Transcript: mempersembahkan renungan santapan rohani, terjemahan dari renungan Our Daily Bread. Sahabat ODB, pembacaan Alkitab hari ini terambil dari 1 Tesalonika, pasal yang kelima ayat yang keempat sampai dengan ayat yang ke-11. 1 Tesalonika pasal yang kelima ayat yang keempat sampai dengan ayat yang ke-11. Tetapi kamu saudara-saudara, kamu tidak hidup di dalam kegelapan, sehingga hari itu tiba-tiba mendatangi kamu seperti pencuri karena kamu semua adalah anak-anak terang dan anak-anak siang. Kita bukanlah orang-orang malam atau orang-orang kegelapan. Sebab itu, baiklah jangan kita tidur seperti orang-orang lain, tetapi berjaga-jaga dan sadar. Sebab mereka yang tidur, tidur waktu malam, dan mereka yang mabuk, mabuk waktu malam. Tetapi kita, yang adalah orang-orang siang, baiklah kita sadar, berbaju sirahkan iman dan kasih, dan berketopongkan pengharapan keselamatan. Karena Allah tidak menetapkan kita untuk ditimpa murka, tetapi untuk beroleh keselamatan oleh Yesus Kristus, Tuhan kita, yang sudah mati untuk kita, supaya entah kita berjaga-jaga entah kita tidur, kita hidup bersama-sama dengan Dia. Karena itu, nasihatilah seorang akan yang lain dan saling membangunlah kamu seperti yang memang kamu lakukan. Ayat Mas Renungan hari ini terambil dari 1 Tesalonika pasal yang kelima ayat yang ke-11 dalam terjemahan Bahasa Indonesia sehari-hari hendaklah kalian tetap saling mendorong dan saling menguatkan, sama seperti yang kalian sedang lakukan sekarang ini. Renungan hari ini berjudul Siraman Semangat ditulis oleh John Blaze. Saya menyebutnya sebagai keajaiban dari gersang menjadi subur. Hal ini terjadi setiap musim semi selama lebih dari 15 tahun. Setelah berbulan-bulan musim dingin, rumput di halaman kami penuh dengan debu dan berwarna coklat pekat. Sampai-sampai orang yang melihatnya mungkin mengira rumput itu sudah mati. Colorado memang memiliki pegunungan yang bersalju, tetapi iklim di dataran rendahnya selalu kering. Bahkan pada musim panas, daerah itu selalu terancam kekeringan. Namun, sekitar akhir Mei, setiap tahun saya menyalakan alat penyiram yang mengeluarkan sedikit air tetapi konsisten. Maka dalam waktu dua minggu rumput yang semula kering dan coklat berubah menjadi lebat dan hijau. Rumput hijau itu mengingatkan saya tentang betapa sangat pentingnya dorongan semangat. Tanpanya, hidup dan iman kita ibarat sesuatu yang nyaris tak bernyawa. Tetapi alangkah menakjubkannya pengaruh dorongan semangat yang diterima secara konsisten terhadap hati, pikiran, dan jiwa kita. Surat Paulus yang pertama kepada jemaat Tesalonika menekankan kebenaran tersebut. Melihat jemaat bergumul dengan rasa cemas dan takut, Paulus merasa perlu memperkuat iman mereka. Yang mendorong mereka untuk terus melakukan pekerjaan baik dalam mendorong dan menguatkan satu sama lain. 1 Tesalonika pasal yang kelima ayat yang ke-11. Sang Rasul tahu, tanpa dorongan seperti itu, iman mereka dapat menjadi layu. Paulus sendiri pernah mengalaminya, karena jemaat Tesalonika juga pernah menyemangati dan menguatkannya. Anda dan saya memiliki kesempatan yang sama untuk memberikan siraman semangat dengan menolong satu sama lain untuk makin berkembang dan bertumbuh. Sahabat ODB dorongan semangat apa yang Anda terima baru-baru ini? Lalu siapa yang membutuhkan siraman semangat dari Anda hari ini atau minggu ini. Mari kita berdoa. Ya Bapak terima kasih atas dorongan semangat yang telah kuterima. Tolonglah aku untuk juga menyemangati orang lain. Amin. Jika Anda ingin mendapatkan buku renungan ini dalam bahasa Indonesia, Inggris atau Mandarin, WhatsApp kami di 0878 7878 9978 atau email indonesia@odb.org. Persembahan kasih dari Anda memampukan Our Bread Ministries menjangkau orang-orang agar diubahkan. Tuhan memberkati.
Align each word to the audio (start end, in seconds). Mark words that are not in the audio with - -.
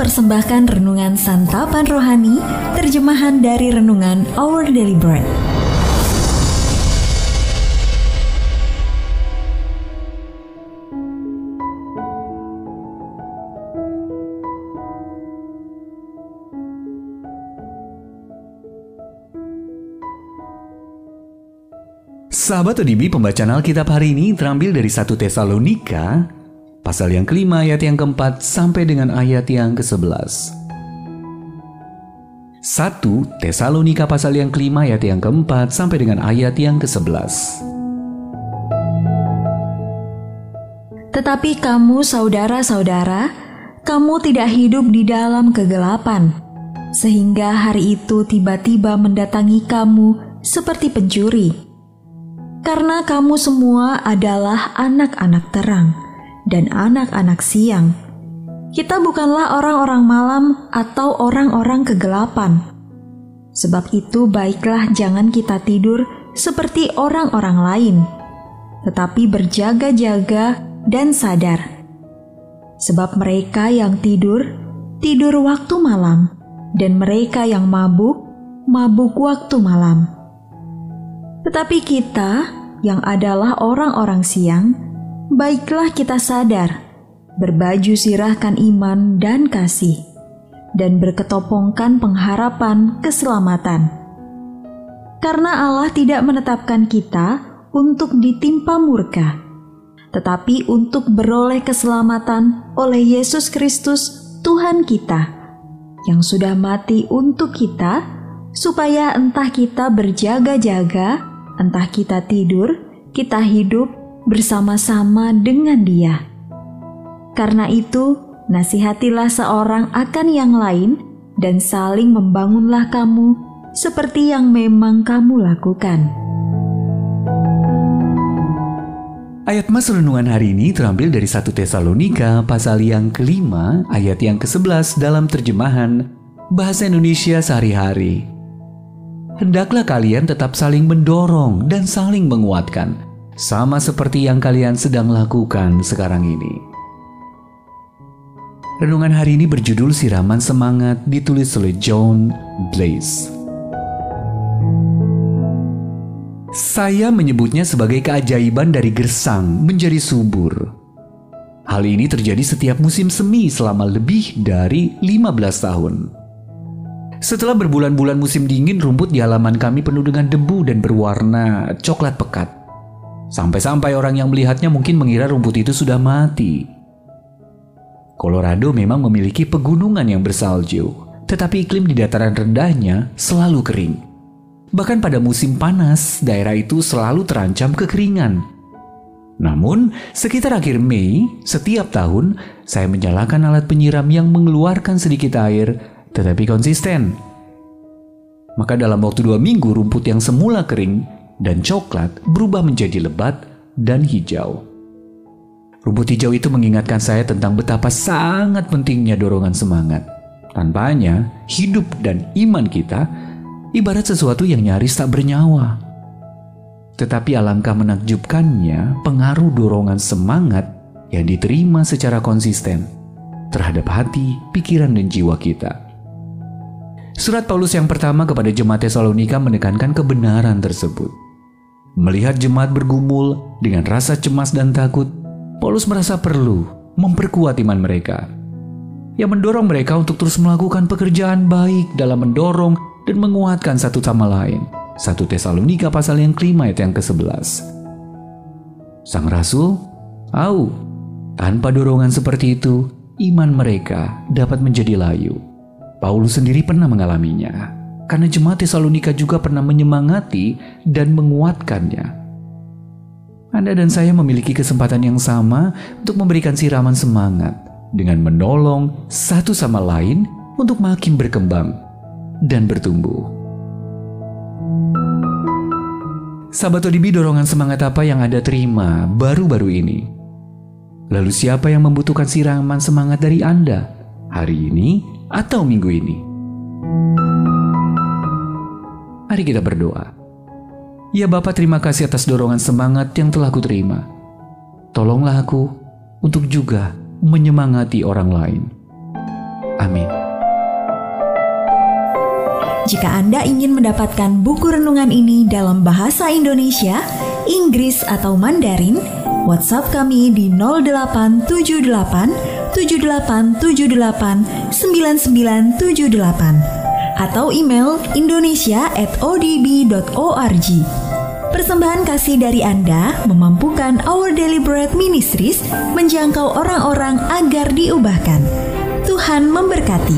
mempersembahkan 0.00 0.80
renungan 0.80 1.12
santapan 1.12 1.84
rohani, 1.84 2.40
terjemahan 2.72 3.44
dari 3.44 3.68
renungan 3.68 4.24
Our 4.32 4.64
Daily 4.72 4.96
Bread. 4.96 5.28
Sahabat 22.32 22.80
ODB, 22.80 23.12
pembacaan 23.12 23.52
Alkitab 23.52 23.84
hari 23.92 24.16
ini 24.16 24.32
terambil 24.32 24.72
dari 24.72 24.88
1 24.88 25.04
Tesalonika, 25.12 26.39
pasal 26.90 27.14
yang 27.14 27.22
kelima 27.22 27.62
ayat 27.62 27.86
yang 27.86 27.94
keempat 27.94 28.42
sampai 28.42 28.82
dengan 28.82 29.14
ayat 29.14 29.46
yang 29.46 29.78
ke-11. 29.78 30.58
1 32.58 33.38
Tesalonika 33.38 34.10
pasal 34.10 34.34
yang 34.34 34.50
kelima 34.50 34.82
ayat 34.82 35.06
yang 35.06 35.22
keempat 35.22 35.70
sampai 35.70 36.02
dengan 36.02 36.18
ayat 36.18 36.58
yang 36.58 36.82
ke-11. 36.82 37.30
Tetapi 41.14 41.62
kamu 41.62 42.02
saudara-saudara, 42.02 43.30
kamu 43.86 44.14
tidak 44.26 44.50
hidup 44.50 44.90
di 44.90 45.06
dalam 45.06 45.54
kegelapan, 45.54 46.34
sehingga 46.90 47.70
hari 47.70 47.94
itu 47.94 48.26
tiba-tiba 48.26 48.98
mendatangi 48.98 49.62
kamu 49.62 50.42
seperti 50.42 50.90
pencuri 50.90 51.54
karena 52.60 53.06
kamu 53.08 53.40
semua 53.40 54.04
adalah 54.04 54.76
anak-anak 54.76 55.48
terang 55.48 56.09
dan 56.48 56.70
anak-anak 56.72 57.42
siang. 57.44 57.92
Kita 58.70 59.02
bukanlah 59.02 59.58
orang-orang 59.58 60.02
malam 60.06 60.44
atau 60.70 61.18
orang-orang 61.18 61.82
kegelapan. 61.82 62.62
Sebab 63.50 63.90
itu, 63.90 64.30
baiklah 64.30 64.94
jangan 64.94 65.34
kita 65.34 65.58
tidur 65.66 66.06
seperti 66.38 66.86
orang-orang 66.94 67.58
lain, 67.58 67.96
tetapi 68.86 69.26
berjaga-jaga 69.26 70.62
dan 70.86 71.10
sadar. 71.10 71.82
Sebab 72.78 73.18
mereka 73.18 73.68
yang 73.68 73.98
tidur, 73.98 74.54
tidur 75.02 75.34
waktu 75.42 75.74
malam, 75.82 76.30
dan 76.78 76.96
mereka 76.96 77.42
yang 77.44 77.66
mabuk, 77.66 78.22
mabuk 78.70 79.18
waktu 79.18 79.58
malam. 79.58 80.06
Tetapi 81.42 81.82
kita, 81.82 82.46
yang 82.86 83.02
adalah 83.02 83.58
orang-orang 83.60 84.24
siang, 84.24 84.89
baiklah 85.30 85.94
kita 85.94 86.18
sadar, 86.18 86.82
berbaju 87.38 87.94
sirahkan 87.94 88.58
iman 88.58 89.22
dan 89.22 89.46
kasih, 89.46 90.02
dan 90.74 90.98
berketopongkan 90.98 92.02
pengharapan 92.02 92.98
keselamatan. 92.98 93.86
Karena 95.22 95.70
Allah 95.70 95.88
tidak 95.94 96.26
menetapkan 96.26 96.90
kita 96.90 97.40
untuk 97.70 98.18
ditimpa 98.18 98.82
murka, 98.82 99.38
tetapi 100.10 100.66
untuk 100.66 101.06
beroleh 101.06 101.62
keselamatan 101.62 102.74
oleh 102.74 103.00
Yesus 103.00 103.46
Kristus, 103.54 104.18
Tuhan 104.42 104.82
kita, 104.82 105.30
yang 106.10 106.26
sudah 106.26 106.58
mati 106.58 107.06
untuk 107.06 107.54
kita, 107.54 108.02
supaya 108.50 109.14
entah 109.14 109.46
kita 109.46 109.94
berjaga-jaga 109.94 111.30
entah 111.60 111.86
kita 111.92 112.24
tidur, 112.24 112.80
kita 113.12 113.44
hidup 113.44 113.99
bersama-sama 114.28 115.32
dengan 115.32 115.84
Dia. 115.84 116.24
Karena 117.32 117.70
itu, 117.70 118.18
nasihatilah 118.50 119.30
seorang 119.30 119.88
akan 119.94 120.26
yang 120.28 120.52
lain 120.56 120.98
dan 121.38 121.62
saling 121.62 122.12
membangunlah 122.12 122.90
kamu 122.92 123.38
seperti 123.72 124.34
yang 124.34 124.50
memang 124.50 125.06
kamu 125.06 125.40
lakukan. 125.40 126.10
Ayat 129.48 129.66
Mas 129.66 129.90
Renungan 129.90 130.30
hari 130.30 130.54
ini 130.54 130.70
terambil 130.70 131.10
dari 131.10 131.26
1 131.26 131.50
Tesalonika 131.50 132.46
pasal 132.46 132.78
yang 132.86 133.10
kelima 133.10 133.82
ayat 133.90 134.22
yang 134.22 134.38
ke-11 134.38 135.02
dalam 135.02 135.26
terjemahan 135.26 136.06
Bahasa 136.54 136.86
Indonesia 136.86 137.42
sehari-hari 137.42 138.30
hendaklah 139.40 139.82
kalian 139.82 140.28
tetap 140.28 140.52
saling 140.52 140.84
mendorong 140.84 141.64
dan 141.64 141.88
saling 141.88 142.28
menguatkan, 142.28 142.92
sama 143.40 143.80
seperti 143.80 144.28
yang 144.28 144.36
kalian 144.36 144.76
sedang 144.76 145.08
lakukan 145.08 145.80
sekarang 145.80 146.28
ini. 146.28 146.60
Renungan 148.84 149.16
hari 149.16 149.40
ini 149.40 149.48
berjudul 149.48 149.96
Siraman 149.96 150.44
Semangat 150.44 151.00
ditulis 151.08 151.48
oleh 151.56 151.72
John 151.80 152.28
Blaze. 152.68 153.32
Saya 156.52 157.08
menyebutnya 157.08 157.64
sebagai 157.64 158.04
keajaiban 158.04 158.76
dari 158.76 158.92
gersang 158.92 159.64
menjadi 159.64 159.96
subur. 159.96 160.76
Hal 161.64 161.88
ini 161.88 162.12
terjadi 162.12 162.44
setiap 162.44 162.76
musim 162.76 163.08
semi 163.08 163.48
selama 163.48 163.88
lebih 163.88 164.36
dari 164.36 165.00
15 165.00 165.64
tahun. 165.64 165.94
Setelah 167.24 167.56
berbulan-bulan 167.56 168.20
musim 168.20 168.44
dingin, 168.44 168.80
rumput 168.80 169.12
di 169.12 169.24
halaman 169.24 169.56
kami 169.56 169.80
penuh 169.80 170.04
dengan 170.04 170.28
debu 170.28 170.68
dan 170.68 170.84
berwarna 170.84 171.72
coklat 171.80 172.20
pekat. 172.20 172.59
Sampai-sampai 173.30 173.94
orang 173.94 174.18
yang 174.18 174.28
melihatnya 174.28 174.66
mungkin 174.66 174.98
mengira 174.98 175.30
rumput 175.30 175.62
itu 175.62 175.70
sudah 175.70 175.96
mati. 176.02 176.66
Colorado 178.18 178.74
memang 178.74 179.06
memiliki 179.06 179.46
pegunungan 179.46 180.04
yang 180.04 180.20
bersalju, 180.20 180.92
tetapi 181.24 181.64
iklim 181.64 181.86
di 181.86 181.94
dataran 181.94 182.34
rendahnya 182.34 183.08
selalu 183.14 183.60
kering. 183.62 183.94
Bahkan 184.74 184.98
pada 184.98 185.22
musim 185.22 185.56
panas, 185.56 186.20
daerah 186.20 186.52
itu 186.58 186.82
selalu 186.82 187.24
terancam 187.24 187.72
kekeringan. 187.72 188.42
Namun, 189.40 189.94
sekitar 190.12 190.52
akhir 190.52 190.76
Mei, 190.76 191.24
setiap 191.48 191.88
tahun 191.94 192.36
saya 192.68 192.84
menyalakan 192.90 193.48
alat 193.48 193.64
penyiram 193.64 194.04
yang 194.12 194.28
mengeluarkan 194.28 195.00
sedikit 195.00 195.40
air 195.40 195.80
tetapi 196.12 196.44
konsisten. 196.44 197.14
Maka 198.58 198.76
dalam 198.76 199.00
waktu 199.00 199.24
dua 199.24 199.38
minggu 199.40 199.72
rumput 199.72 200.04
yang 200.04 200.20
semula 200.20 200.66
kering 200.66 201.19
dan 201.40 201.64
coklat 201.64 202.12
berubah 202.28 202.60
menjadi 202.60 203.08
lebat 203.08 203.48
dan 203.74 204.04
hijau. 204.04 204.62
Rumput 205.80 206.12
hijau 206.12 206.36
itu 206.36 206.52
mengingatkan 206.52 207.00
saya 207.00 207.24
tentang 207.24 207.56
betapa 207.56 207.88
sangat 207.88 208.68
pentingnya 208.68 209.16
dorongan 209.16 209.56
semangat. 209.56 210.04
Tanpanya, 210.52 211.32
hidup 211.48 211.88
dan 212.04 212.28
iman 212.36 212.68
kita 212.68 213.08
ibarat 213.72 214.04
sesuatu 214.04 214.44
yang 214.44 214.60
nyaris 214.60 215.00
tak 215.00 215.08
bernyawa. 215.08 215.80
Tetapi 217.00 217.32
alangkah 217.32 217.72
menakjubkannya 217.72 219.00
pengaruh 219.00 219.48
dorongan 219.56 219.96
semangat 219.96 220.68
yang 221.08 221.24
diterima 221.24 221.80
secara 221.80 222.20
konsisten 222.20 222.84
terhadap 223.48 223.88
hati, 223.88 224.36
pikiran, 224.52 224.92
dan 224.92 225.08
jiwa 225.08 225.40
kita. 225.40 225.90
Surat 227.16 227.48
Paulus 227.48 227.72
yang 227.72 227.88
pertama 227.88 228.28
kepada 228.28 228.52
jemaat 228.52 228.84
Tesalonika 228.84 229.40
menekankan 229.40 229.96
kebenaran 229.96 230.60
tersebut. 230.60 231.29
Melihat 231.98 232.38
jemaat 232.38 232.70
bergumul 232.70 233.58
dengan 233.58 233.82
rasa 233.82 234.14
cemas 234.14 234.54
dan 234.54 234.70
takut, 234.70 235.10
Paulus 235.58 235.90
merasa 235.90 236.14
perlu 236.22 236.64
memperkuat 236.94 237.58
iman 237.66 237.80
mereka. 237.82 238.30
Yang 239.18 239.36
mendorong 239.36 239.66
mereka 239.66 239.98
untuk 239.98 240.16
terus 240.16 240.38
melakukan 240.38 240.86
pekerjaan 240.86 241.50
baik 241.50 241.90
dalam 241.98 242.22
mendorong 242.22 242.78
dan 243.10 243.16
menguatkan 243.18 243.76
satu 243.76 243.98
sama 243.98 244.24
lain. 244.30 244.62
1 245.00 245.16
Tesalonika 245.26 245.88
pasal 245.88 246.20
yang 246.20 246.36
kelima 246.36 246.68
ayat 246.68 246.84
yang 246.84 246.92
ke-11. 246.92 247.64
Sang 249.02 249.26
Rasul 249.26 249.80
tahu, 250.30 250.70
tanpa 251.40 251.72
dorongan 251.72 252.12
seperti 252.12 252.60
itu, 252.60 252.86
iman 253.32 253.50
mereka 253.50 254.22
dapat 254.30 254.62
menjadi 254.62 254.94
layu. 254.94 255.40
Paulus 255.98 256.36
sendiri 256.36 256.64
pernah 256.64 256.88
mengalaminya, 256.88 257.79
karena 258.10 258.26
jemaat 258.26 258.58
Tesalonika 258.58 259.14
juga 259.14 259.38
pernah 259.38 259.62
menyemangati 259.62 260.58
dan 260.82 261.14
menguatkannya. 261.14 262.18
Anda 263.54 263.70
dan 263.78 263.86
saya 263.86 264.10
memiliki 264.10 264.50
kesempatan 264.50 265.06
yang 265.06 265.18
sama 265.22 265.70
untuk 266.02 266.18
memberikan 266.18 266.58
siraman 266.58 266.98
semangat 266.98 267.54
dengan 267.94 268.18
menolong 268.18 269.06
satu 269.06 269.54
sama 269.54 269.78
lain 269.78 270.26
untuk 270.58 270.82
makin 270.82 271.14
berkembang 271.14 271.70
dan 272.42 272.66
bertumbuh. 272.66 273.30
Sahabat 276.50 276.90
ODB 276.90 277.14
dorongan 277.14 277.46
semangat 277.46 277.78
apa 277.86 278.02
yang 278.02 278.26
Anda 278.26 278.42
terima 278.42 279.06
baru-baru 279.06 279.70
ini? 279.70 279.98
Lalu 281.14 281.30
siapa 281.30 281.70
yang 281.70 281.86
membutuhkan 281.86 282.26
siraman 282.26 282.82
semangat 282.82 283.22
dari 283.22 283.38
Anda 283.38 283.86
hari 284.34 284.66
ini 284.66 285.02
atau 285.30 285.62
minggu 285.62 285.90
ini. 285.90 286.16
Mari 289.30 289.46
kita 289.46 289.62
berdoa. 289.62 290.10
Ya 291.14 291.30
Bapak 291.30 291.54
terima 291.54 291.78
kasih 291.78 292.10
atas 292.10 292.26
dorongan 292.26 292.58
semangat 292.58 293.14
yang 293.14 293.30
telah 293.30 293.46
kuterima. 293.54 294.02
Tolonglah 294.90 295.46
aku 295.46 295.70
untuk 296.18 296.50
juga 296.50 296.90
menyemangati 297.22 298.02
orang 298.02 298.26
lain. 298.26 298.66
Amin. 299.78 300.10
Jika 302.90 303.22
Anda 303.22 303.46
ingin 303.46 303.78
mendapatkan 303.78 304.42
buku 304.42 304.74
renungan 304.74 305.14
ini 305.14 305.46
dalam 305.46 305.86
bahasa 305.86 306.26
Indonesia, 306.26 306.98
Inggris 307.46 308.02
atau 308.02 308.34
Mandarin, 308.34 308.98
WhatsApp 309.46 309.94
kami 309.94 310.34
di 310.34 310.50
0878 310.50 312.74
7878 312.74 314.74
9978 314.74 316.79
atau 317.20 317.52
email 317.52 318.00
indonesia@odb.org. 318.16 320.68
Persembahan 321.50 322.06
kasih 322.08 322.40
dari 322.40 322.64
Anda 322.64 323.20
memampukan 323.28 324.00
Our 324.08 324.32
Bread 324.64 324.96
Ministries 324.96 325.60
menjangkau 325.92 326.56
orang-orang 326.56 327.20
agar 327.28 327.68
diubahkan. 327.76 328.40
Tuhan 329.04 329.52
memberkati. 329.52 330.16